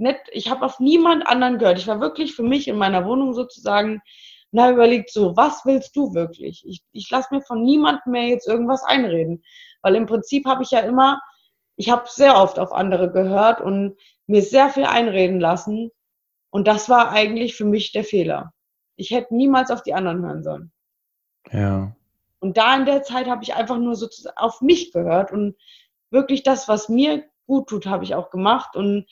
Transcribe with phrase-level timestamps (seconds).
[0.00, 1.78] nicht, ich habe auf niemand anderen gehört.
[1.78, 4.00] Ich war wirklich für mich in meiner Wohnung sozusagen
[4.50, 6.64] und habe überlegt, so, was willst du wirklich?
[6.66, 9.42] Ich, ich lasse mir von niemandem mehr jetzt irgendwas einreden.
[9.82, 11.20] Weil im Prinzip habe ich ja immer,
[11.76, 15.90] ich habe sehr oft auf andere gehört und mir sehr viel einreden lassen.
[16.50, 18.52] Und das war eigentlich für mich der Fehler.
[18.96, 20.72] Ich hätte niemals auf die anderen hören sollen.
[21.52, 21.94] Ja.
[22.40, 25.56] Und da in der Zeit habe ich einfach nur sozusagen auf mich gehört und
[26.10, 29.06] wirklich das, was mir gut tut, habe ich auch gemacht und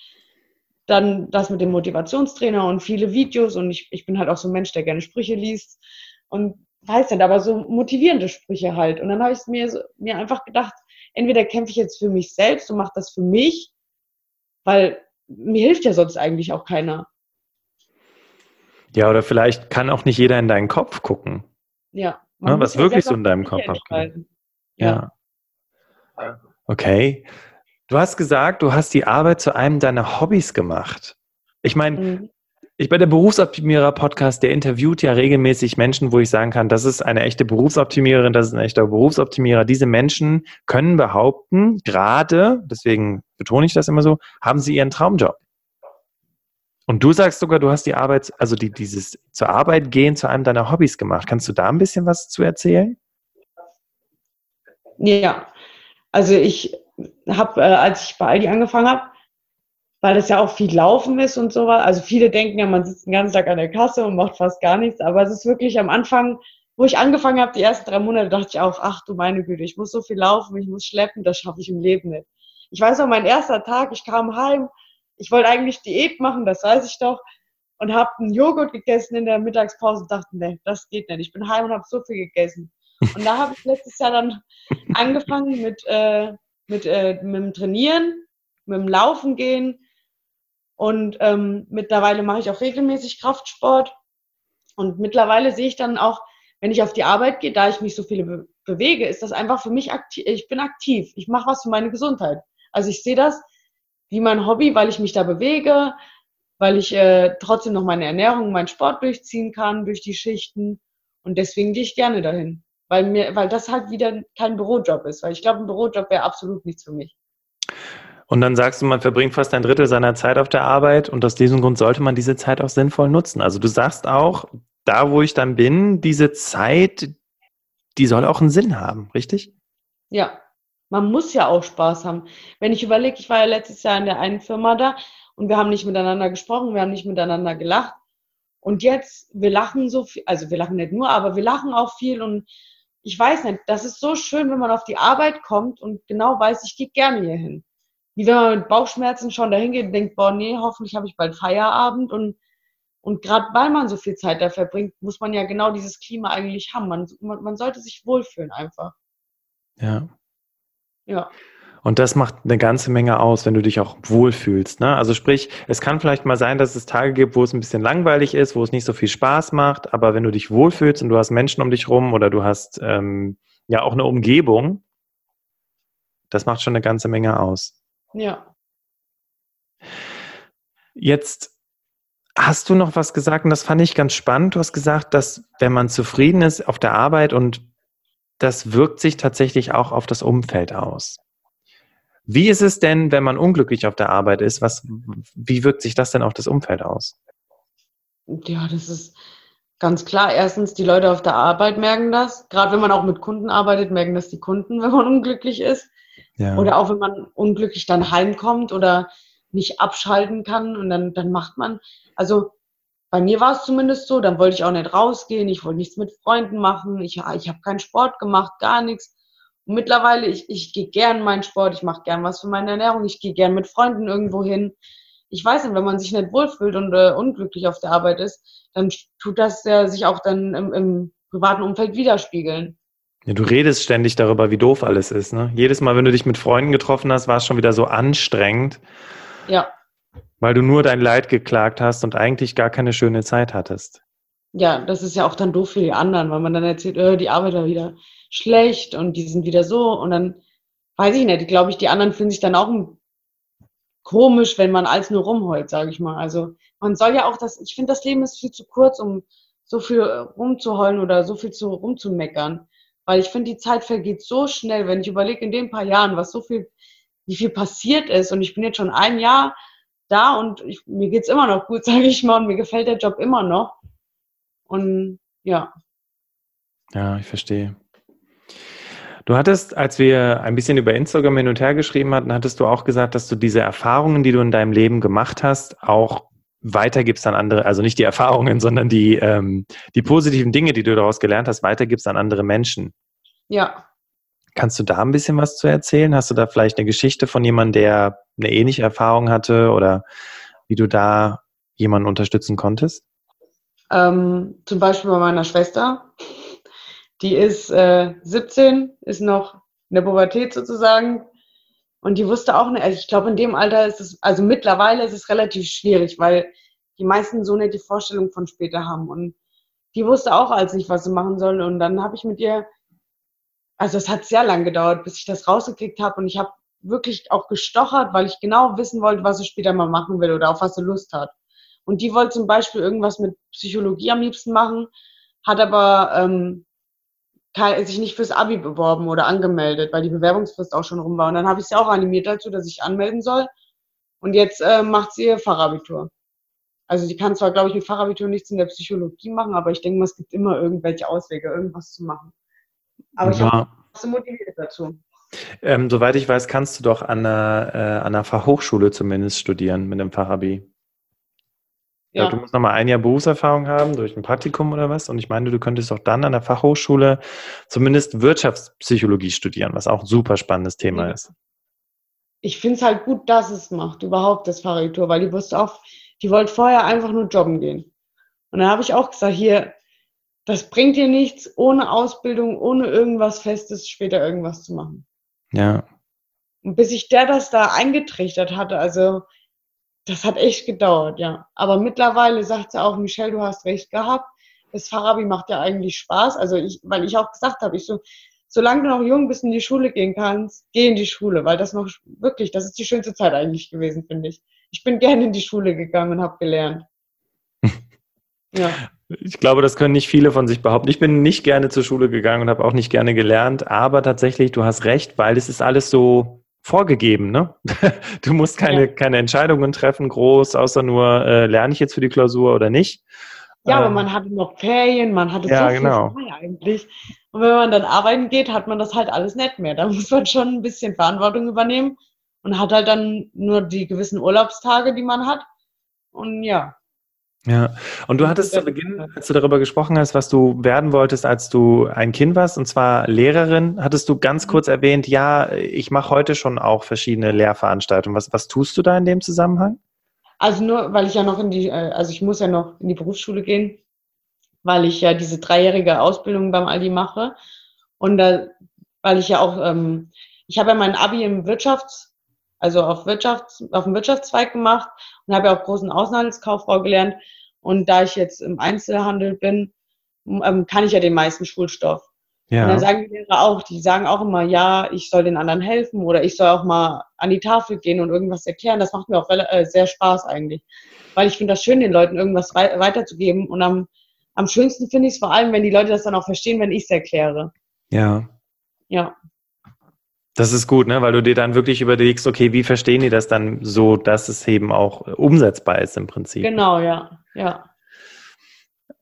[0.87, 4.49] dann das mit dem Motivationstrainer und viele Videos und ich, ich bin halt auch so
[4.49, 5.83] ein Mensch, der gerne Sprüche liest
[6.29, 9.01] und weiß nicht, aber so motivierende Sprüche halt.
[9.01, 10.75] Und dann habe ich mir, so, mir einfach gedacht,
[11.15, 13.73] entweder kämpfe ich jetzt für mich selbst und mache das für mich,
[14.65, 17.09] weil mir hilft ja sonst eigentlich auch keiner.
[18.95, 21.45] Ja, oder vielleicht kann auch nicht jeder in deinen Kopf gucken.
[21.93, 22.23] Ja.
[22.39, 24.27] Ne, was wirklich so in deinem Kopf abgeht.
[24.77, 25.11] Ja.
[26.19, 26.41] ja.
[26.67, 27.27] Okay.
[27.89, 31.17] Du hast gesagt, du hast die Arbeit zu einem deiner Hobbys gemacht.
[31.63, 32.31] Ich meine, mhm.
[32.79, 36.85] ich bei der Berufsoptimierer Podcast, der interviewt ja regelmäßig Menschen, wo ich sagen kann, das
[36.85, 39.65] ist eine echte Berufsoptimiererin, das ist ein echter Berufsoptimierer.
[39.65, 45.37] Diese Menschen können behaupten, gerade, deswegen betone ich das immer so, haben sie ihren Traumjob.
[46.87, 50.29] Und du sagst sogar, du hast die Arbeit, also die, dieses zur Arbeit gehen zu
[50.29, 51.29] einem deiner Hobbys gemacht.
[51.29, 52.97] Kannst du da ein bisschen was zu erzählen?
[54.99, 55.53] Ja,
[56.11, 56.77] also ich
[57.29, 59.03] habe, äh, als ich bei Aldi angefangen habe,
[60.03, 61.85] weil das ja auch viel Laufen ist und so was.
[61.85, 64.61] Also viele denken ja, man sitzt den ganzen Tag an der Kasse und macht fast
[64.61, 65.01] gar nichts.
[65.01, 66.39] Aber es ist wirklich am Anfang,
[66.77, 69.65] wo ich angefangen habe, die ersten drei Monate, dachte ich auch, ach du meine Güte,
[69.65, 72.27] ich muss so viel laufen, ich muss schleppen, das schaffe ich im Leben nicht.
[72.71, 74.69] Ich weiß noch, mein erster Tag, ich kam heim,
[75.17, 77.19] ich wollte eigentlich Diät machen, das weiß ich doch,
[77.79, 81.21] und habe einen Joghurt gegessen in der Mittagspause und dachte, nee, das geht nicht.
[81.21, 82.71] Ich bin heim und habe so viel gegessen.
[83.15, 84.43] Und da habe ich letztes Jahr dann
[84.95, 86.33] angefangen mit, äh,
[86.69, 88.25] mit, äh, mit dem Trainieren,
[88.65, 89.87] mit dem Laufen gehen.
[90.77, 93.95] Und ähm, mittlerweile mache ich auch regelmäßig Kraftsport.
[94.77, 96.21] Und mittlerweile sehe ich dann auch,
[96.61, 99.31] wenn ich auf die Arbeit gehe, da ich mich so viele be bewege, ist das
[99.31, 100.25] einfach für mich aktiv.
[100.27, 101.13] Ich bin aktiv.
[101.15, 102.41] Ich mache was für meine Gesundheit.
[102.73, 103.41] Also ich sehe das
[104.09, 105.95] wie mein Hobby, weil ich mich da bewege,
[106.59, 110.81] weil ich äh, trotzdem noch meine Ernährung, meinen Sport durchziehen kann durch die Schichten.
[111.23, 112.65] Und deswegen gehe ich gerne dahin.
[112.89, 115.23] Weil mir, weil das halt wieder kein Bürojob ist.
[115.23, 117.17] Weil ich glaube, ein Bürojob wäre absolut nichts für mich.
[118.29, 121.25] Und dann sagst du, man verbringt fast ein Drittel seiner Zeit auf der Arbeit und
[121.25, 123.41] aus diesem Grund sollte man diese Zeit auch sinnvoll nutzen.
[123.41, 124.47] Also du sagst auch,
[124.85, 127.11] da wo ich dann bin, diese Zeit,
[127.99, 129.55] die soll auch einen Sinn haben, richtig?
[130.11, 130.41] Ja,
[130.89, 132.25] man muss ja auch Spaß haben.
[132.59, 134.97] Wenn ich überlege, ich war ja letztes Jahr in der einen Firma da
[135.37, 137.95] und wir haben nicht miteinander gesprochen, wir haben nicht miteinander gelacht.
[138.61, 141.97] Und jetzt, wir lachen so viel, also wir lachen nicht nur, aber wir lachen auch
[141.99, 142.49] viel und
[143.07, 146.41] ich weiß nicht, das ist so schön, wenn man auf die Arbeit kommt und genau
[146.41, 147.65] weiß, ich gehe gerne hier hin.
[148.17, 151.17] Wie wenn man mit Bauchschmerzen schon dahin geht und denkt, boah, nee, hoffentlich habe ich
[151.17, 152.37] bald Feierabend und
[153.03, 156.31] und gerade weil man so viel Zeit da verbringt, muss man ja genau dieses Klima
[156.31, 156.89] eigentlich haben.
[156.89, 158.95] Man, man, man sollte sich wohlfühlen einfach.
[159.77, 160.09] Ja.
[161.05, 161.31] Ja.
[161.87, 164.81] Und das macht eine ganze Menge aus, wenn du dich auch wohlfühlst.
[164.81, 164.97] Ne?
[164.97, 167.81] Also sprich, es kann vielleicht mal sein, dass es Tage gibt, wo es ein bisschen
[167.81, 171.11] langweilig ist, wo es nicht so viel Spaß macht, aber wenn du dich wohlfühlst und
[171.11, 173.39] du hast Menschen um dich rum oder du hast ähm,
[173.69, 174.83] ja auch eine Umgebung,
[176.29, 177.81] das macht schon eine ganze Menge aus.
[178.15, 178.53] Ja.
[180.93, 181.57] Jetzt
[182.37, 184.57] hast du noch was gesagt und das fand ich ganz spannend.
[184.57, 187.63] Du hast gesagt, dass wenn man zufrieden ist auf der Arbeit und
[188.39, 191.19] das wirkt sich tatsächlich auch auf das Umfeld aus.
[192.27, 194.61] Wie ist es denn, wenn man unglücklich auf der Arbeit ist?
[194.61, 194.87] Was,
[195.35, 197.19] wie wirkt sich das denn auf das Umfeld aus?
[198.27, 199.17] Ja, das ist
[199.79, 200.33] ganz klar.
[200.33, 202.49] Erstens, die Leute auf der Arbeit merken das.
[202.49, 205.89] Gerade wenn man auch mit Kunden arbeitet, merken das die Kunden, wenn man unglücklich ist.
[206.37, 206.57] Ja.
[206.57, 209.09] Oder auch wenn man unglücklich dann heimkommt oder
[209.53, 211.81] nicht abschalten kann und dann, dann macht man.
[212.17, 212.51] Also
[213.11, 215.97] bei mir war es zumindest so, dann wollte ich auch nicht rausgehen, ich wollte nichts
[215.97, 219.16] mit Freunden machen, ich, ich habe keinen Sport gemacht, gar nichts.
[219.67, 223.05] Und mittlerweile, ich, ich gehe gern meinen Sport, ich mache gern was für meine Ernährung,
[223.05, 224.73] ich gehe gern mit Freunden irgendwo hin.
[225.29, 228.69] Ich weiß nicht, wenn man sich nicht wohlfühlt und äh, unglücklich auf der Arbeit ist,
[228.75, 228.91] dann
[229.21, 232.79] tut das ja sich auch dann im, im privaten Umfeld widerspiegeln.
[233.25, 235.33] Ja, du redest ständig darüber, wie doof alles ist.
[235.33, 235.51] Ne?
[235.57, 238.79] Jedes Mal, wenn du dich mit Freunden getroffen hast, war es schon wieder so anstrengend.
[239.49, 239.67] Ja.
[240.39, 244.06] Weil du nur dein Leid geklagt hast und eigentlich gar keine schöne Zeit hattest.
[244.59, 247.19] Ja, das ist ja auch dann doof für die anderen, weil man dann erzählt, äh,
[247.19, 247.95] die Arbeit war wieder
[248.31, 250.43] schlecht und die sind wieder so und dann
[250.97, 252.71] weiß ich nicht, glaube ich, die anderen fühlen sich dann auch
[254.03, 256.17] komisch, wenn man alles nur rumheult, sage ich mal.
[256.17, 259.25] Also man soll ja auch das, ich finde, das Leben ist viel zu kurz, um
[259.65, 262.67] so viel rumzuheulen oder so viel zu rumzumeckern.
[263.05, 266.17] Weil ich finde, die Zeit vergeht so schnell, wenn ich überlege, in den paar Jahren,
[266.17, 266.71] was so viel,
[267.27, 268.33] wie viel passiert ist.
[268.33, 269.55] Und ich bin jetzt schon ein Jahr
[270.09, 272.97] da und ich, mir geht's immer noch gut, sage ich mal, und mir gefällt der
[272.97, 273.75] Job immer noch.
[274.67, 275.73] Und ja.
[276.93, 277.77] Ja, ich verstehe.
[279.27, 282.67] Du hattest, als wir ein bisschen über Instagram hin und her geschrieben hatten, hattest du
[282.67, 286.29] auch gesagt, dass du diese Erfahrungen, die du in deinem Leben gemacht hast, auch
[286.61, 290.95] weitergibst an andere, also nicht die Erfahrungen, sondern die, ähm, die positiven Dinge, die du
[290.95, 292.95] daraus gelernt hast, weitergibst an andere Menschen.
[293.49, 293.89] Ja.
[294.55, 296.15] Kannst du da ein bisschen was zu erzählen?
[296.15, 300.05] Hast du da vielleicht eine Geschichte von jemandem, der eine ähnliche Erfahrung hatte oder
[300.69, 301.41] wie du da
[301.75, 303.05] jemanden unterstützen konntest?
[303.91, 306.13] Ähm, zum Beispiel bei meiner Schwester.
[307.23, 309.55] Die ist äh, 17, ist noch
[309.91, 311.27] in der Pubertät sozusagen.
[312.01, 315.05] Und die wusste auch nicht, also ich glaube, in dem Alter ist es, also mittlerweile
[315.05, 316.53] ist es relativ schwierig, weil
[316.99, 319.09] die meisten so nicht die Vorstellung von später haben.
[319.09, 319.35] Und
[319.95, 321.61] die wusste auch als nicht, was sie machen soll.
[321.61, 322.67] Und dann habe ich mit ihr,
[323.79, 326.21] also es hat sehr lang gedauert, bis ich das rausgekriegt habe.
[326.21, 326.51] Und ich habe
[326.81, 330.51] wirklich auch gestochert, weil ich genau wissen wollte, was sie später mal machen will oder
[330.51, 331.31] auf was sie Lust hat.
[331.87, 334.89] Und die wollte zum Beispiel irgendwas mit Psychologie am liebsten machen,
[335.47, 336.67] hat aber ähm,
[337.85, 341.29] sich nicht fürs Abi beworben oder angemeldet, weil die Bewerbungsfrist auch schon rum war.
[341.29, 343.47] Und dann habe ich sie auch animiert dazu, dass ich anmelden soll.
[344.21, 346.11] Und jetzt äh, macht sie ihr Fachabitur.
[346.89, 349.81] Also die kann zwar, glaube ich, mit Fachabitur nichts in der Psychologie machen, aber ich
[349.81, 352.33] denke mal, es gibt immer irgendwelche Auswege, irgendwas zu machen.
[353.15, 353.37] Aber ja.
[353.37, 354.99] ich habe sie motiviert dazu.
[355.63, 359.89] Ähm, soweit ich weiß, kannst du doch an einer, äh, an einer Fachhochschule zumindest studieren
[359.89, 360.69] mit einem Fachabi.
[362.17, 362.31] Ja.
[362.31, 365.11] du musst nochmal ein Jahr Berufserfahrung haben durch ein Praktikum oder was.
[365.11, 367.21] Und ich meine, du könntest auch dann an der Fachhochschule
[367.69, 371.13] zumindest Wirtschaftspsychologie studieren, was auch ein super spannendes Thema ja.
[371.13, 371.33] ist.
[372.41, 375.83] Ich finde es halt gut, dass es macht, überhaupt das Fahrradtour, weil die wusste auch,
[376.23, 377.93] die wollte vorher einfach nur jobben gehen.
[378.51, 379.75] Und dann habe ich auch gesagt, hier,
[380.47, 385.07] das bringt dir nichts, ohne Ausbildung, ohne irgendwas Festes später irgendwas zu machen.
[385.53, 385.85] Ja.
[386.63, 389.23] Und bis ich der das da eingetrichtert hatte, also
[390.07, 391.49] das hat echt gedauert, ja.
[391.55, 394.27] Aber mittlerweile sagt sie auch, Michelle, du hast recht gehabt.
[394.73, 396.37] Das Farabi macht ja eigentlich Spaß.
[396.37, 398.01] Also ich, weil ich auch gesagt habe, ich so,
[398.47, 401.45] solange du noch jung bist und in die Schule gehen kannst, geh in die Schule,
[401.45, 404.41] weil das noch wirklich, das ist die schönste Zeit eigentlich gewesen, finde ich.
[404.71, 406.85] Ich bin gerne in die Schule gegangen und habe gelernt.
[408.53, 408.71] ja.
[409.09, 410.89] Ich glaube, das können nicht viele von sich behaupten.
[410.89, 414.53] Ich bin nicht gerne zur Schule gegangen und habe auch nicht gerne gelernt, aber tatsächlich,
[414.53, 417.31] du hast recht, weil es ist alles so vorgegeben.
[417.31, 417.55] Ne?
[418.23, 418.87] Du musst keine, ja.
[418.89, 423.05] keine Entscheidungen treffen, groß, außer nur, äh, lerne ich jetzt für die Klausur oder nicht.
[423.65, 426.11] Ja, ähm, aber man hatte noch Ferien, man hatte ja, so genau.
[426.11, 426.89] viel eigentlich.
[427.31, 429.75] Und wenn man dann arbeiten geht, hat man das halt alles nicht mehr.
[429.75, 431.97] Da muss man schon ein bisschen Verantwortung übernehmen
[432.43, 435.45] und hat halt dann nur die gewissen Urlaubstage, die man hat.
[436.11, 436.75] Und ja.
[437.47, 437.75] Ja,
[438.09, 441.49] und du hattest zu Beginn, als du darüber gesprochen hast, was du werden wolltest, als
[441.49, 444.51] du ein Kind warst, und zwar Lehrerin, hattest du ganz mhm.
[444.51, 448.17] kurz erwähnt, ja, ich mache heute schon auch verschiedene Lehrveranstaltungen.
[448.17, 449.79] Was, was tust du da in dem Zusammenhang?
[450.39, 452.89] Also nur, weil ich ja noch in die, äh, also ich muss ja noch in
[452.89, 453.79] die Berufsschule gehen,
[454.65, 457.37] weil ich ja diese dreijährige Ausbildung beim Aldi mache.
[457.99, 458.49] Und da,
[459.03, 460.11] weil ich ja auch, ähm,
[460.49, 462.06] ich habe ja mein Abi im Wirtschafts-,
[462.59, 464.89] also auf Wirtschafts-, auf dem Wirtschaftszweig gemacht
[465.27, 467.15] und habe ja auch großen Außenhandelskauffrau gelernt.
[467.61, 469.73] Und da ich jetzt im Einzelhandel bin,
[470.27, 472.03] ähm, kann ich ja den meisten Schulstoff.
[472.49, 472.63] Ja.
[472.63, 475.61] Und dann sagen die Lehrer auch, die sagen auch immer, ja, ich soll den anderen
[475.61, 478.79] helfen oder ich soll auch mal an die Tafel gehen und irgendwas erklären.
[478.79, 480.63] Das macht mir auch äh, sehr Spaß eigentlich.
[481.15, 483.49] Weil ich finde das schön, den Leuten irgendwas weiterzugeben.
[483.49, 483.89] Und am,
[484.35, 486.73] am schönsten finde ich es vor allem, wenn die Leute das dann auch verstehen, wenn
[486.73, 487.53] ich es erkläre.
[487.91, 488.29] Ja.
[488.89, 489.17] Ja.
[490.37, 491.01] Das ist gut, ne?
[491.01, 494.47] weil du dir dann wirklich überlegst, okay, wie verstehen die das dann so, dass es
[494.47, 496.43] eben auch umsetzbar ist im Prinzip.
[496.43, 497.65] Genau, ja, ja.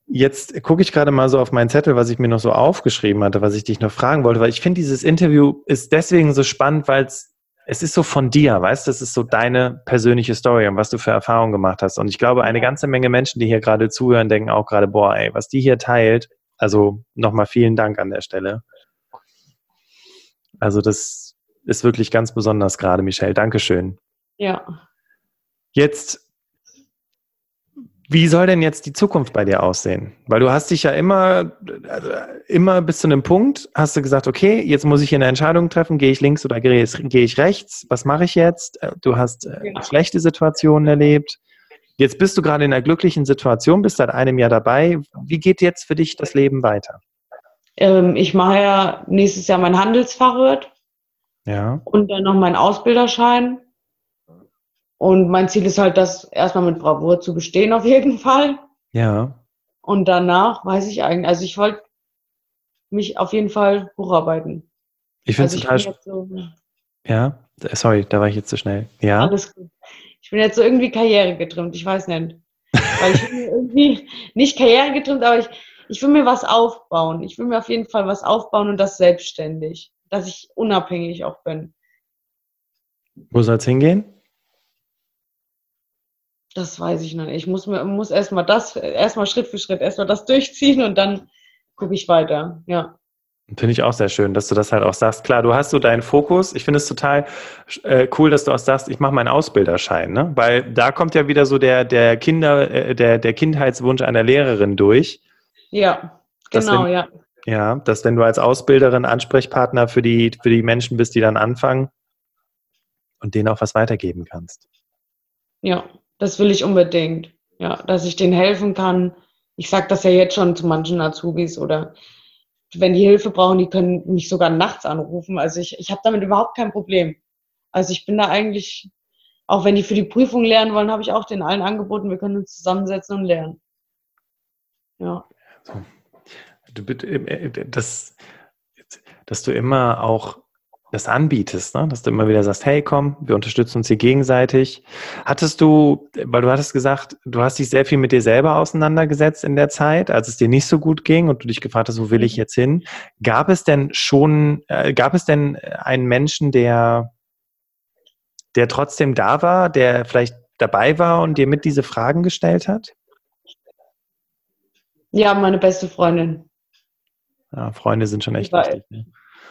[0.07, 3.25] Jetzt gucke ich gerade mal so auf meinen Zettel, was ich mir noch so aufgeschrieben
[3.25, 6.45] hatte, was ich dich noch fragen wollte, weil ich finde, dieses Interview ist deswegen so
[6.45, 7.35] spannend, weil es,
[7.67, 10.91] es ist so von dir, weißt du, es ist so deine persönliche Story und was
[10.91, 11.99] du für Erfahrungen gemacht hast.
[11.99, 15.17] Und ich glaube, eine ganze Menge Menschen, die hier gerade zuhören, denken auch gerade, boah,
[15.17, 18.63] ey, was die hier teilt, also nochmal vielen Dank an der Stelle.
[20.65, 23.35] Also das ist wirklich ganz besonders gerade, Michelle.
[23.35, 23.99] Dankeschön.
[24.39, 24.67] Ja.
[25.73, 26.27] Jetzt,
[28.09, 30.15] wie soll denn jetzt die Zukunft bei dir aussehen?
[30.27, 31.53] Weil du hast dich ja immer,
[31.89, 32.11] also
[32.49, 35.69] immer bis zu einem Punkt, hast du gesagt, okay, jetzt muss ich hier eine Entscheidung
[35.69, 37.85] treffen, gehe ich links oder gehe ich rechts?
[37.91, 38.79] Was mache ich jetzt?
[39.03, 39.83] Du hast äh, ja.
[39.83, 41.39] schlechte Situationen erlebt.
[41.99, 44.99] Jetzt bist du gerade in einer glücklichen Situation, bist seit einem Jahr dabei.
[45.27, 47.01] Wie geht jetzt für dich das Leben weiter?
[47.77, 50.71] Ähm, ich mache ja nächstes Jahr mein Handelsfachwirt
[51.47, 51.81] ja.
[51.85, 53.61] Und dann noch mein Ausbilderschein.
[54.99, 58.59] Und mein Ziel ist halt, das erstmal mit Bravour zu bestehen, auf jeden Fall.
[58.93, 59.45] Ja.
[59.83, 61.83] Und danach weiß ich eigentlich, also ich wollte
[62.91, 64.71] mich auf jeden Fall hocharbeiten.
[65.25, 66.03] Ich finde es also total.
[66.05, 66.29] So,
[67.07, 67.39] ja,
[67.73, 68.89] sorry, da war ich jetzt zu schnell.
[69.01, 69.21] Ja.
[69.27, 69.69] Alles gut.
[70.23, 72.37] Ich bin jetzt so irgendwie karrieregetrimmt, ich weiß nicht.
[72.73, 75.49] Weil ich mir irgendwie nicht karrieregetrimmt, aber ich,
[75.95, 77.23] ich will mir was aufbauen.
[77.23, 81.45] Ich will mir auf jeden Fall was aufbauen und das selbstständig, dass ich unabhängig auch
[81.45, 81.73] bin.
[83.31, 84.05] Wo soll es hingehen?
[86.57, 87.37] Das weiß ich noch nicht.
[87.37, 91.31] Ich muss, mir, muss erstmal das, erstmal Schritt für Schritt, erstmal das durchziehen und dann
[91.77, 92.65] gucke ich weiter.
[92.67, 92.99] Ja.
[93.57, 95.23] Finde ich auch sehr schön, dass du das halt auch sagst.
[95.23, 96.57] Klar, du hast so deinen Fokus.
[96.57, 97.27] Ich finde es total
[97.85, 100.33] äh, cool, dass du auch sagst, ich mache meinen Ausbilderschein, ne?
[100.35, 104.77] Weil da kommt ja wieder so der, der Kinder, äh, der, der Kindheitswunsch einer Lehrerin
[104.77, 105.21] durch.
[105.75, 106.21] Ja,
[106.53, 107.09] genau, wenn, ja.
[107.47, 111.37] Ja, dass wenn du als Ausbilderin Ansprechpartner für die, für die Menschen bist, die dann
[111.37, 111.91] anfangen
[113.21, 114.69] und denen auch was weitergeben kannst.
[115.63, 115.85] Ja,
[116.19, 117.35] das will ich unbedingt.
[117.59, 119.17] Ja, dass ich denen helfen kann.
[119.57, 121.95] Ich sage das ja jetzt schon zu manchen Azubis oder
[122.75, 125.41] wenn die Hilfe brauchen, die können mich sogar nachts anrufen.
[125.41, 127.17] Also ich, ich habe damit überhaupt kein Problem.
[127.73, 128.91] Also ich bin da eigentlich,
[129.49, 132.19] auch wenn die für die Prüfung lernen wollen, habe ich auch den allen angeboten, wir
[132.19, 133.61] können uns zusammensetzen und lernen.
[134.99, 135.25] Ja.
[135.65, 135.83] So.
[136.73, 138.17] Du, äh, das,
[139.27, 140.45] dass du immer auch
[140.95, 141.89] das anbietest, ne?
[141.89, 144.85] dass du immer wieder sagst, hey, komm, wir unterstützen uns hier gegenseitig.
[145.25, 149.43] Hattest du, weil du hattest gesagt, du hast dich sehr viel mit dir selber auseinandergesetzt
[149.43, 152.01] in der Zeit, als es dir nicht so gut ging und du dich gefragt hast,
[152.01, 152.41] wo will ich mhm.
[152.41, 152.85] jetzt hin?
[153.23, 157.13] Gab es denn schon, äh, gab es denn einen Menschen, der,
[158.55, 162.95] der trotzdem da war, der vielleicht dabei war und dir mit diese Fragen gestellt hat?
[165.15, 166.51] Ja, meine beste Freundin.
[167.55, 168.83] Ja, Freunde sind schon echt wichtig.
[168.89, 169.07] Ne?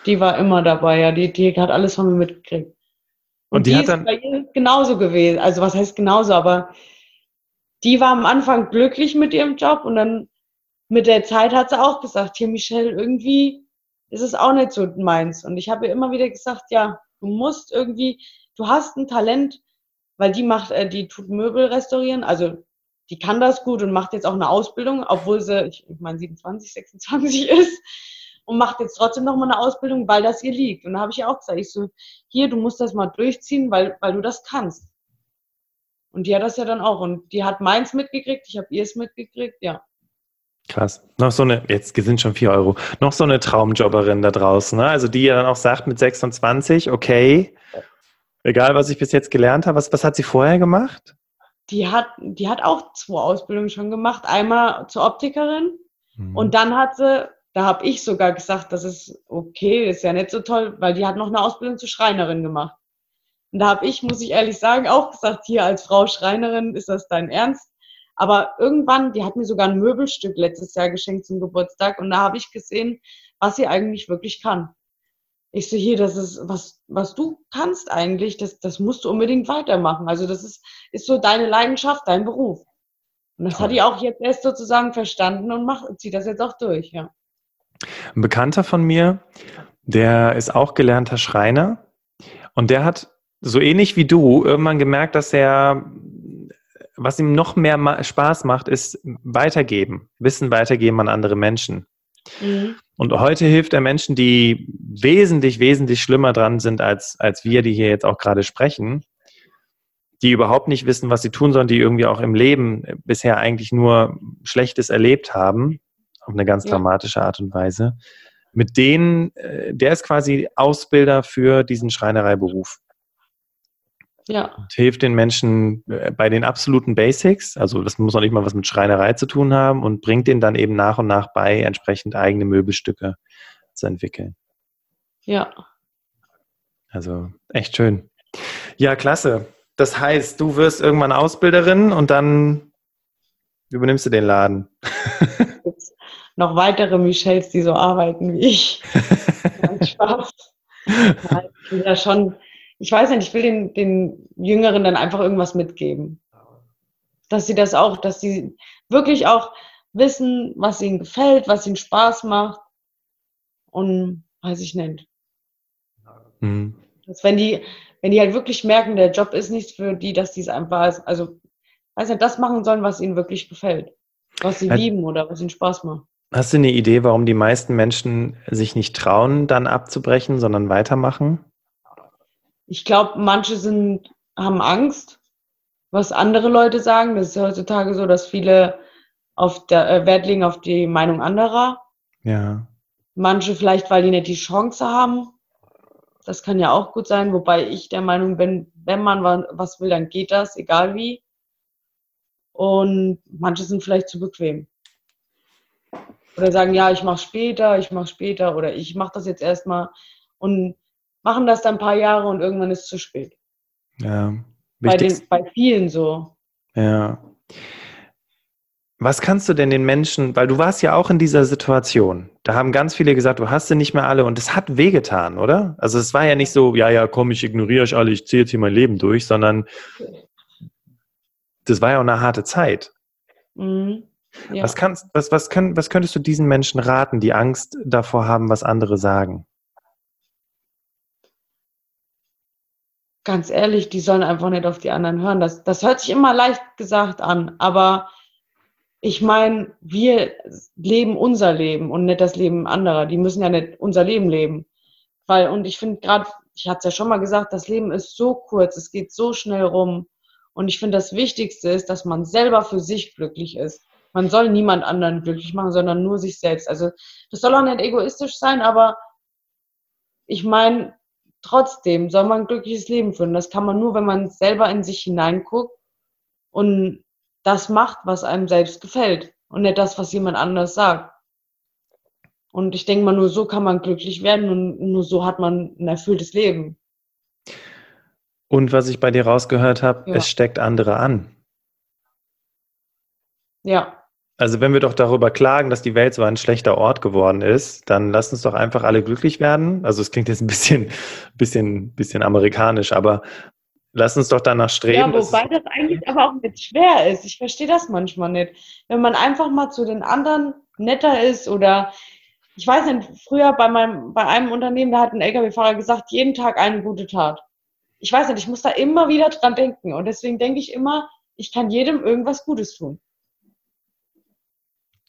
[0.05, 1.13] Die war immer dabei, ja.
[1.13, 2.75] Die, die hat alles von mir mitgekriegt.
[3.49, 5.39] Und, und die, die hat dann bei ihr genauso gewesen.
[5.39, 6.73] Also was heißt genauso, aber
[7.85, 10.27] die war am Anfang glücklich mit ihrem Job und dann
[10.89, 13.65] mit der Zeit hat sie auch gesagt, hier Michelle, irgendwie
[14.09, 15.45] ist es auch nicht so meins.
[15.45, 18.21] Und ich habe ihr immer wieder gesagt, ja, du musst irgendwie,
[18.57, 19.61] du hast ein Talent,
[20.17, 22.65] weil die macht, äh, die tut Möbel restaurieren, also
[23.13, 26.73] die kann das gut und macht jetzt auch eine Ausbildung, obwohl sie, ich meine, 27,
[26.73, 27.79] 26 ist
[28.45, 30.83] und macht jetzt trotzdem noch mal eine Ausbildung, weil das ihr liegt.
[30.83, 31.91] Und da habe ich ja auch gesagt, ich so,
[32.27, 34.87] hier, du musst das mal durchziehen, weil, weil du das kannst.
[36.11, 37.01] Und die hat das ja dann auch.
[37.01, 39.83] Und die hat meins mitgekriegt, ich habe ihrs mitgekriegt, ja.
[40.67, 41.07] Krass.
[41.19, 44.87] Noch so eine, jetzt sind schon vier Euro, noch so eine Traumjobberin da draußen, ne?
[44.87, 47.53] Also die ja dann auch sagt mit 26, okay,
[48.41, 51.15] egal was ich bis jetzt gelernt habe, was, was hat sie vorher gemacht?
[51.69, 54.23] Die hat, die hat auch zwei Ausbildungen schon gemacht.
[54.25, 55.79] Einmal zur Optikerin
[56.15, 56.35] mhm.
[56.35, 60.31] und dann hat sie da habe ich sogar gesagt, das ist okay, ist ja nicht
[60.31, 62.75] so toll, weil die hat noch eine Ausbildung zur Schreinerin gemacht.
[63.51, 66.89] Und da habe ich, muss ich ehrlich sagen, auch gesagt, hier als Frau Schreinerin, ist
[66.89, 67.69] das dein Ernst?
[68.15, 72.17] Aber irgendwann, die hat mir sogar ein Möbelstück letztes Jahr geschenkt zum Geburtstag und da
[72.17, 72.99] habe ich gesehen,
[73.39, 74.73] was sie eigentlich wirklich kann.
[75.55, 79.47] Ich so, hier, das ist, was, was du kannst eigentlich, das, das musst du unbedingt
[79.47, 80.09] weitermachen.
[80.09, 82.65] Also das ist, ist so deine Leidenschaft, dein Beruf.
[83.37, 83.65] Und das Toll.
[83.65, 87.11] hat die auch jetzt erst sozusagen verstanden und macht, zieht das jetzt auch durch, ja.
[88.15, 89.19] Ein Bekannter von mir,
[89.83, 91.85] der ist auch gelernter Schreiner
[92.55, 95.85] und der hat so ähnlich wie du irgendwann gemerkt, dass er,
[96.95, 101.85] was ihm noch mehr Spaß macht, ist weitergeben, Wissen weitergeben an andere Menschen.
[102.41, 102.75] Mhm.
[102.97, 107.73] Und heute hilft er Menschen, die wesentlich, wesentlich schlimmer dran sind als, als wir, die
[107.73, 109.03] hier jetzt auch gerade sprechen,
[110.21, 113.71] die überhaupt nicht wissen, was sie tun sollen, die irgendwie auch im Leben bisher eigentlich
[113.71, 115.79] nur Schlechtes erlebt haben
[116.25, 116.71] auf eine ganz ja.
[116.71, 117.97] dramatische Art und Weise.
[118.53, 122.79] Mit denen, äh, der ist quasi Ausbilder für diesen Schreinereiberuf.
[124.27, 124.53] Ja.
[124.55, 128.45] Und hilft den Menschen äh, bei den absoluten Basics, also das muss auch nicht mal
[128.45, 131.61] was mit Schreinerei zu tun haben und bringt denen dann eben nach und nach bei,
[131.61, 133.15] entsprechend eigene Möbelstücke
[133.73, 134.35] zu entwickeln.
[135.25, 135.53] Ja.
[136.89, 138.09] Also echt schön.
[138.77, 139.47] Ja, klasse.
[139.75, 142.71] Das heißt, du wirst irgendwann Ausbilderin und dann
[143.71, 144.69] übernimmst du den Laden.
[146.35, 148.83] noch weitere Michels, die so arbeiten wie ich.
[149.83, 150.31] Spaß.
[150.85, 152.35] Ja, ich will ja schon,
[152.83, 156.19] ich weiß nicht, ich will den, den Jüngeren dann einfach irgendwas mitgeben.
[157.29, 158.57] Dass sie das auch, dass sie
[158.89, 159.53] wirklich auch
[159.93, 162.59] wissen, was ihnen gefällt, was ihnen Spaß macht.
[163.71, 165.07] Und weiß ich nicht.
[166.41, 166.75] Mhm.
[167.07, 167.61] Dass wenn die,
[168.01, 171.05] wenn die halt wirklich merken, der Job ist nichts für die, dass die es einfach,
[171.05, 171.39] also,
[171.95, 173.93] weiß nicht, das machen sollen, was ihnen wirklich gefällt.
[174.41, 176.05] Was sie lieben oder was ihnen Spaß macht.
[176.33, 181.45] Hast du eine Idee, warum die meisten Menschen sich nicht trauen, dann abzubrechen, sondern weitermachen?
[182.65, 185.19] Ich glaube, manche sind, haben Angst,
[185.91, 187.15] was andere Leute sagen.
[187.15, 188.79] Das ist heutzutage so, dass viele
[189.35, 191.81] auf der, äh, Wert legen auf die Meinung anderer.
[192.23, 192.67] Ja.
[193.15, 195.29] Manche vielleicht, weil die nicht die Chance haben.
[196.25, 199.89] Das kann ja auch gut sein, wobei ich der Meinung bin, wenn man was will,
[199.89, 201.21] dann geht das, egal wie.
[202.53, 204.67] Und manche sind vielleicht zu bequem.
[206.37, 209.89] Oder sagen, ja, ich mache später, ich mache später oder ich mache das jetzt erstmal
[210.37, 210.75] und
[211.23, 213.35] machen das dann ein paar Jahre und irgendwann ist es zu spät.
[213.99, 214.33] Ja.
[214.79, 216.35] Bei, den, bei vielen so.
[216.75, 217.23] Ja.
[218.99, 222.53] Was kannst du denn den Menschen, weil du warst ja auch in dieser Situation, da
[222.53, 225.75] haben ganz viele gesagt, du hast sie nicht mehr alle und es hat wehgetan, oder?
[225.77, 228.43] Also es war ja nicht so, ja, ja, komm, ich ignoriere euch alle, ich ziehe
[228.43, 229.65] jetzt hier mein Leben durch, sondern
[231.65, 232.93] das war ja auch eine harte Zeit.
[233.55, 234.03] Mhm.
[234.51, 234.63] Ja.
[234.63, 238.49] Was, kannst, was, was, können, was könntest du diesen Menschen raten, die Angst davor haben,
[238.49, 239.45] was andere sagen?
[243.23, 245.39] Ganz ehrlich, die sollen einfach nicht auf die anderen hören.
[245.39, 248.09] Das, das hört sich immer leicht gesagt an, aber
[248.99, 250.33] ich meine, wir
[250.75, 253.05] leben unser Leben und nicht das Leben anderer.
[253.05, 254.65] Die müssen ja nicht unser Leben leben.
[255.27, 258.15] Weil, und ich finde gerade, ich hatte es ja schon mal gesagt, das Leben ist
[258.15, 260.07] so kurz, es geht so schnell rum.
[260.53, 263.85] Und ich finde, das Wichtigste ist, dass man selber für sich glücklich ist.
[264.13, 266.69] Man soll niemand anderen glücklich machen, sondern nur sich selbst.
[266.69, 266.91] Also
[267.31, 268.97] das soll auch nicht egoistisch sein, aber
[270.27, 270.95] ich meine,
[271.43, 273.33] trotzdem soll man ein glückliches Leben führen.
[273.33, 275.77] Das kann man nur, wenn man selber in sich hineinguckt
[276.51, 277.03] und
[277.43, 281.13] das macht, was einem selbst gefällt und nicht das, was jemand anders sagt.
[282.51, 285.75] Und ich denke mal, nur so kann man glücklich werden und nur so hat man
[285.79, 286.77] ein erfülltes Leben.
[288.47, 290.15] Und was ich bei dir rausgehört habe, ja.
[290.15, 291.35] es steckt andere an.
[293.63, 294.02] Ja.
[294.43, 297.89] Also wenn wir doch darüber klagen, dass die Welt so ein schlechter Ort geworden ist,
[297.89, 299.85] dann lass uns doch einfach alle glücklich werden.
[299.85, 300.91] Also es klingt jetzt ein bisschen,
[301.37, 303.21] bisschen, bisschen amerikanisch, aber
[303.93, 304.99] lass uns doch danach streben.
[304.99, 307.23] Ja, wobei das eigentlich aber auch nicht schwer ist.
[307.23, 308.83] Ich verstehe das manchmal nicht.
[308.89, 311.93] Wenn man einfach mal zu den anderen netter ist oder
[312.57, 316.33] ich weiß nicht, früher bei meinem, bei einem Unternehmen, da hat ein LKW-Fahrer gesagt, jeden
[316.33, 317.39] Tag eine gute Tat.
[317.99, 321.09] Ich weiß nicht, ich muss da immer wieder dran denken und deswegen denke ich immer,
[321.37, 322.99] ich kann jedem irgendwas Gutes tun.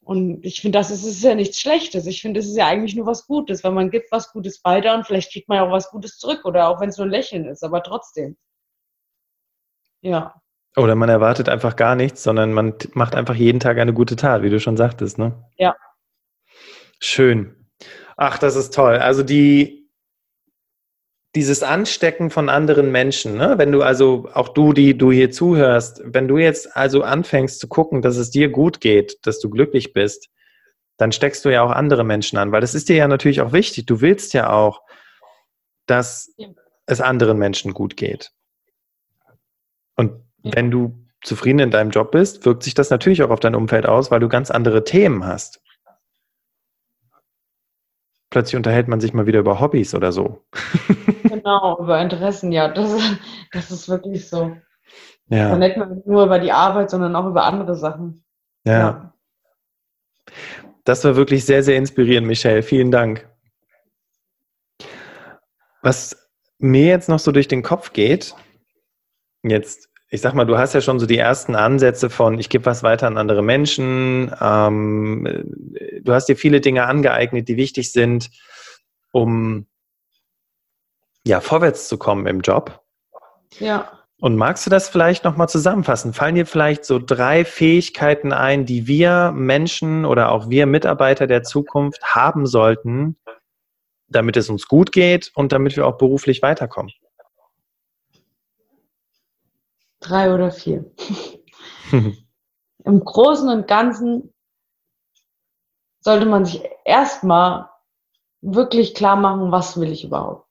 [0.05, 2.07] Und ich finde, das ist, ist ja nichts Schlechtes.
[2.07, 4.95] Ich finde, es ist ja eigentlich nur was Gutes, weil man gibt was Gutes weiter
[4.95, 7.11] und vielleicht kriegt man ja auch was Gutes zurück oder auch wenn es nur ein
[7.11, 8.37] Lächeln ist, aber trotzdem.
[10.03, 10.35] Ja.
[10.77, 14.43] Oder man erwartet einfach gar nichts, sondern man macht einfach jeden Tag eine gute Tat,
[14.43, 15.49] wie du schon sagtest, ne?
[15.57, 15.75] Ja.
[17.01, 17.71] Schön.
[18.17, 18.97] Ach, das ist toll.
[18.97, 19.84] Also die,
[21.35, 23.55] dieses Anstecken von anderen Menschen, ne?
[23.59, 27.68] wenn du also, auch du, die du hier zuhörst, wenn du jetzt also anfängst zu
[27.68, 30.29] gucken, dass es dir gut geht, dass du glücklich bist,
[30.97, 33.53] dann steckst du ja auch andere Menschen an, weil das ist dir ja natürlich auch
[33.53, 33.87] wichtig.
[33.87, 34.83] Du willst ja auch,
[35.87, 36.49] dass ja.
[36.87, 38.31] es anderen Menschen gut geht.
[39.97, 40.53] Und ja.
[40.55, 43.87] wenn du zufrieden in deinem Job bist, wirkt sich das natürlich auch auf dein Umfeld
[43.87, 45.61] aus, weil du ganz andere Themen hast
[48.35, 50.44] plötzlich unterhält man sich mal wieder über Hobbys oder so.
[51.37, 52.68] genau, über Interessen, ja.
[52.68, 52.97] Das,
[53.53, 54.57] das ist wirklich so.
[55.29, 55.51] Ja.
[55.51, 58.25] Dann nicht nur über die Arbeit, sondern auch über andere Sachen.
[58.64, 58.73] Ja.
[58.73, 59.14] ja.
[60.85, 62.62] Das war wirklich sehr, sehr inspirierend, Michelle.
[62.62, 63.29] Vielen Dank.
[65.83, 68.35] Was mir jetzt noch so durch den Kopf geht,
[69.42, 72.66] jetzt ich sag mal, du hast ja schon so die ersten Ansätze von, ich gebe
[72.66, 74.33] was weiter an andere Menschen.
[74.40, 75.44] Ähm,
[76.03, 78.31] du hast dir viele Dinge angeeignet, die wichtig sind,
[79.11, 79.66] um
[81.27, 82.83] ja vorwärts zu kommen im Job.
[83.59, 83.91] Ja.
[84.21, 86.13] Und magst du das vielleicht nochmal zusammenfassen?
[86.13, 91.43] Fallen dir vielleicht so drei Fähigkeiten ein, die wir Menschen oder auch wir Mitarbeiter der
[91.43, 93.17] Zukunft haben sollten,
[94.09, 96.93] damit es uns gut geht und damit wir auch beruflich weiterkommen?
[100.05, 100.85] drei oder vier.
[102.85, 104.33] Im Großen und Ganzen
[106.01, 107.71] sollte man sich erstmal
[108.43, 110.43] wirklich klar machen, was will ich überhaupt.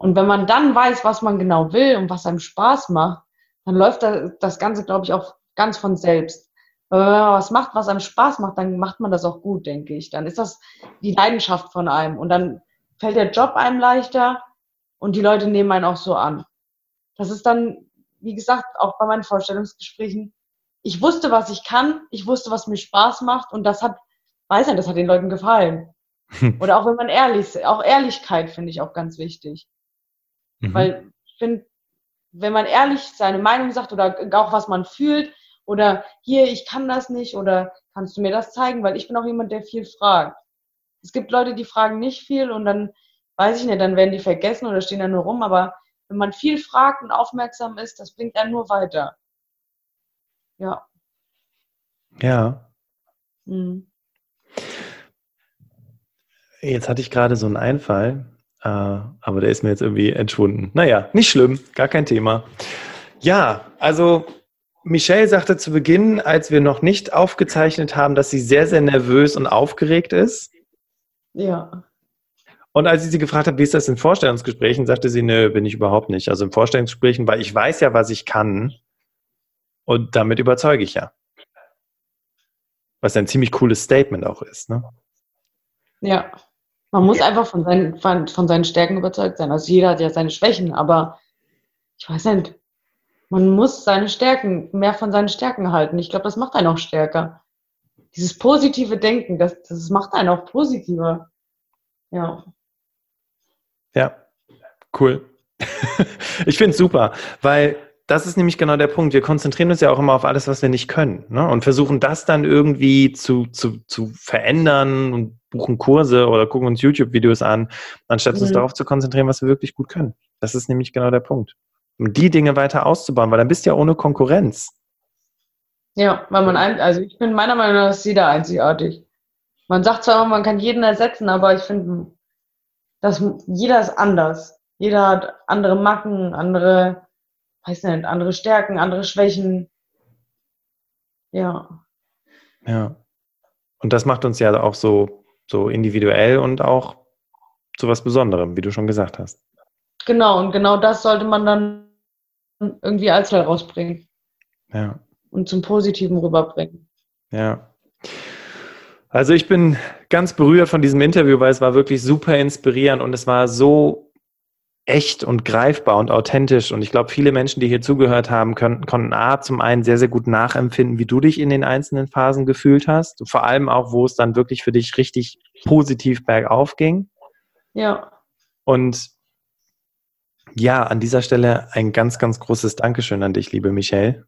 [0.00, 3.22] Und wenn man dann weiß, was man genau will und was einem Spaß macht,
[3.64, 6.50] dann läuft das Ganze, glaube ich, auch ganz von selbst.
[6.88, 9.66] Weil wenn man was macht, was einem Spaß macht, dann macht man das auch gut,
[9.66, 10.10] denke ich.
[10.10, 10.58] Dann ist das
[11.02, 12.18] die Leidenschaft von einem.
[12.18, 12.62] Und dann
[12.98, 14.42] fällt der Job einem leichter
[14.98, 16.44] und die Leute nehmen einen auch so an.
[17.16, 20.32] Das ist dann wie gesagt, auch bei meinen Vorstellungsgesprächen,
[20.82, 23.98] ich wusste, was ich kann, ich wusste, was mir Spaß macht und das hat,
[24.48, 25.92] weiß nicht, das hat den Leuten gefallen.
[26.60, 29.68] Oder auch wenn man ehrlich ist, auch Ehrlichkeit finde ich auch ganz wichtig.
[30.60, 30.74] Mhm.
[30.74, 31.66] Weil ich finde,
[32.32, 36.88] wenn man ehrlich seine Meinung sagt oder auch was man fühlt oder hier, ich kann
[36.88, 39.84] das nicht oder kannst du mir das zeigen, weil ich bin auch jemand, der viel
[39.84, 40.36] fragt.
[41.02, 42.92] Es gibt Leute, die fragen nicht viel und dann
[43.36, 45.74] weiß ich nicht, dann werden die vergessen oder stehen da nur rum, aber
[46.08, 49.16] wenn man viel fragt und aufmerksam ist, das bringt einen nur weiter.
[50.58, 50.86] Ja.
[52.20, 52.70] Ja.
[53.46, 53.90] Mhm.
[56.60, 58.26] Jetzt hatte ich gerade so einen Einfall.
[58.62, 60.70] Äh, aber der ist mir jetzt irgendwie entschwunden.
[60.74, 62.44] Naja, nicht schlimm, gar kein Thema.
[63.20, 64.26] Ja, also
[64.82, 69.36] Michelle sagte zu Beginn, als wir noch nicht aufgezeichnet haben, dass sie sehr, sehr nervös
[69.36, 70.52] und aufgeregt ist.
[71.32, 71.84] Ja.
[72.72, 75.66] Und als ich sie gefragt habe, wie ist das in Vorstellungsgesprächen, sagte sie, nö, bin
[75.66, 76.28] ich überhaupt nicht.
[76.28, 78.74] Also in Vorstellungsgesprächen, weil ich weiß ja, was ich kann.
[79.84, 81.12] Und damit überzeuge ich ja.
[83.00, 84.84] Was ein ziemlich cooles Statement auch ist, ne?
[86.00, 86.30] Ja.
[86.92, 89.52] Man muss einfach von seinen, von, von seinen Stärken überzeugt sein.
[89.52, 91.20] Also jeder hat ja seine Schwächen, aber
[91.98, 92.54] ich weiß nicht,
[93.28, 95.98] man muss seine Stärken, mehr von seinen Stärken halten.
[95.98, 97.44] Ich glaube, das macht einen auch stärker.
[98.16, 101.30] Dieses positive Denken, das, das macht einen auch positiver.
[102.10, 102.44] Ja.
[103.94, 104.16] Ja,
[104.98, 105.30] cool.
[106.46, 107.76] ich finde es super, weil
[108.10, 109.14] das ist nämlich genau der Punkt.
[109.14, 111.46] Wir konzentrieren uns ja auch immer auf alles, was wir nicht können ne?
[111.46, 116.82] und versuchen das dann irgendwie zu, zu, zu verändern und buchen Kurse oder gucken uns
[116.82, 117.68] YouTube-Videos an,
[118.08, 118.42] anstatt mhm.
[118.42, 120.14] uns darauf zu konzentrieren, was wir wirklich gut können.
[120.40, 121.54] Das ist nämlich genau der Punkt.
[121.98, 124.72] Um die Dinge weiter auszubauen, weil dann bist du ja ohne Konkurrenz.
[125.94, 129.04] Ja, weil man, ein, also ich bin meiner Meinung nach ist jeder einzigartig.
[129.68, 132.10] Man sagt zwar, man kann jeden ersetzen, aber ich finde,
[133.00, 134.58] dass jeder ist anders.
[134.78, 137.06] Jeder hat andere Macken, andere,
[137.66, 139.70] weiß nicht, andere Stärken, andere Schwächen.
[141.32, 141.84] Ja.
[142.66, 142.96] Ja.
[143.78, 146.96] Und das macht uns ja auch so, so individuell und auch
[147.78, 149.42] zu was Besonderem, wie du schon gesagt hast.
[150.06, 151.90] Genau, und genau das sollte man dann
[152.82, 154.08] irgendwie als herausbringen.
[154.72, 155.00] Ja.
[155.30, 156.88] Und zum Positiven rüberbringen.
[157.30, 157.74] Ja.
[159.08, 159.76] Also ich bin
[160.08, 164.09] ganz berührt von diesem Interview, weil es war wirklich super inspirierend und es war so
[164.90, 166.72] echt und greifbar und authentisch.
[166.72, 169.98] Und ich glaube, viele Menschen, die hier zugehört haben, können, konnten A, zum einen sehr,
[169.98, 173.22] sehr gut nachempfinden, wie du dich in den einzelnen Phasen gefühlt hast.
[173.28, 177.08] Vor allem auch, wo es dann wirklich für dich richtig positiv bergauf ging.
[177.72, 178.10] Ja.
[178.64, 179.10] Und
[180.54, 184.26] ja, an dieser Stelle ein ganz, ganz großes Dankeschön an dich, liebe Michelle.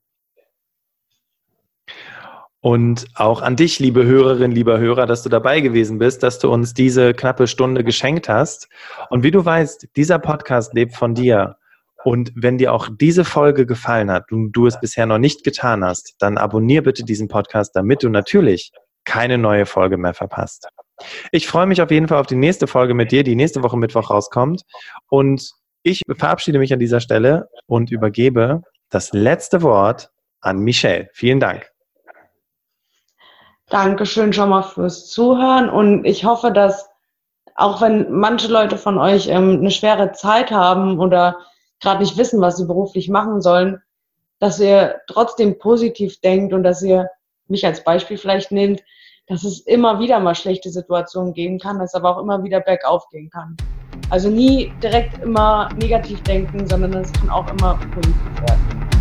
[2.62, 6.48] Und auch an dich, liebe Hörerin, lieber Hörer, dass du dabei gewesen bist, dass du
[6.48, 8.68] uns diese knappe Stunde geschenkt hast.
[9.10, 11.56] Und wie du weißt, dieser Podcast lebt von dir.
[12.04, 15.84] Und wenn dir auch diese Folge gefallen hat und du es bisher noch nicht getan
[15.84, 18.70] hast, dann abonniere bitte diesen Podcast, damit du natürlich
[19.04, 20.68] keine neue Folge mehr verpasst.
[21.32, 23.76] Ich freue mich auf jeden Fall auf die nächste Folge mit dir, die nächste Woche
[23.76, 24.62] Mittwoch rauskommt.
[25.08, 25.50] Und
[25.82, 31.08] ich verabschiede mich an dieser Stelle und übergebe das letzte Wort an Michelle.
[31.12, 31.71] Vielen Dank.
[33.72, 36.90] Dankeschön schon mal fürs Zuhören und ich hoffe, dass
[37.54, 41.38] auch wenn manche Leute von euch ähm, eine schwere Zeit haben oder
[41.80, 43.80] gerade nicht wissen, was sie beruflich machen sollen,
[44.40, 47.08] dass ihr trotzdem positiv denkt und dass ihr
[47.48, 48.82] mich als Beispiel vielleicht nehmt,
[49.26, 53.08] dass es immer wieder mal schlechte Situationen geben kann, dass aber auch immer wieder bergauf
[53.08, 53.56] gehen kann.
[54.10, 58.91] Also nie direkt immer negativ denken, sondern es kann auch immer positiv werden.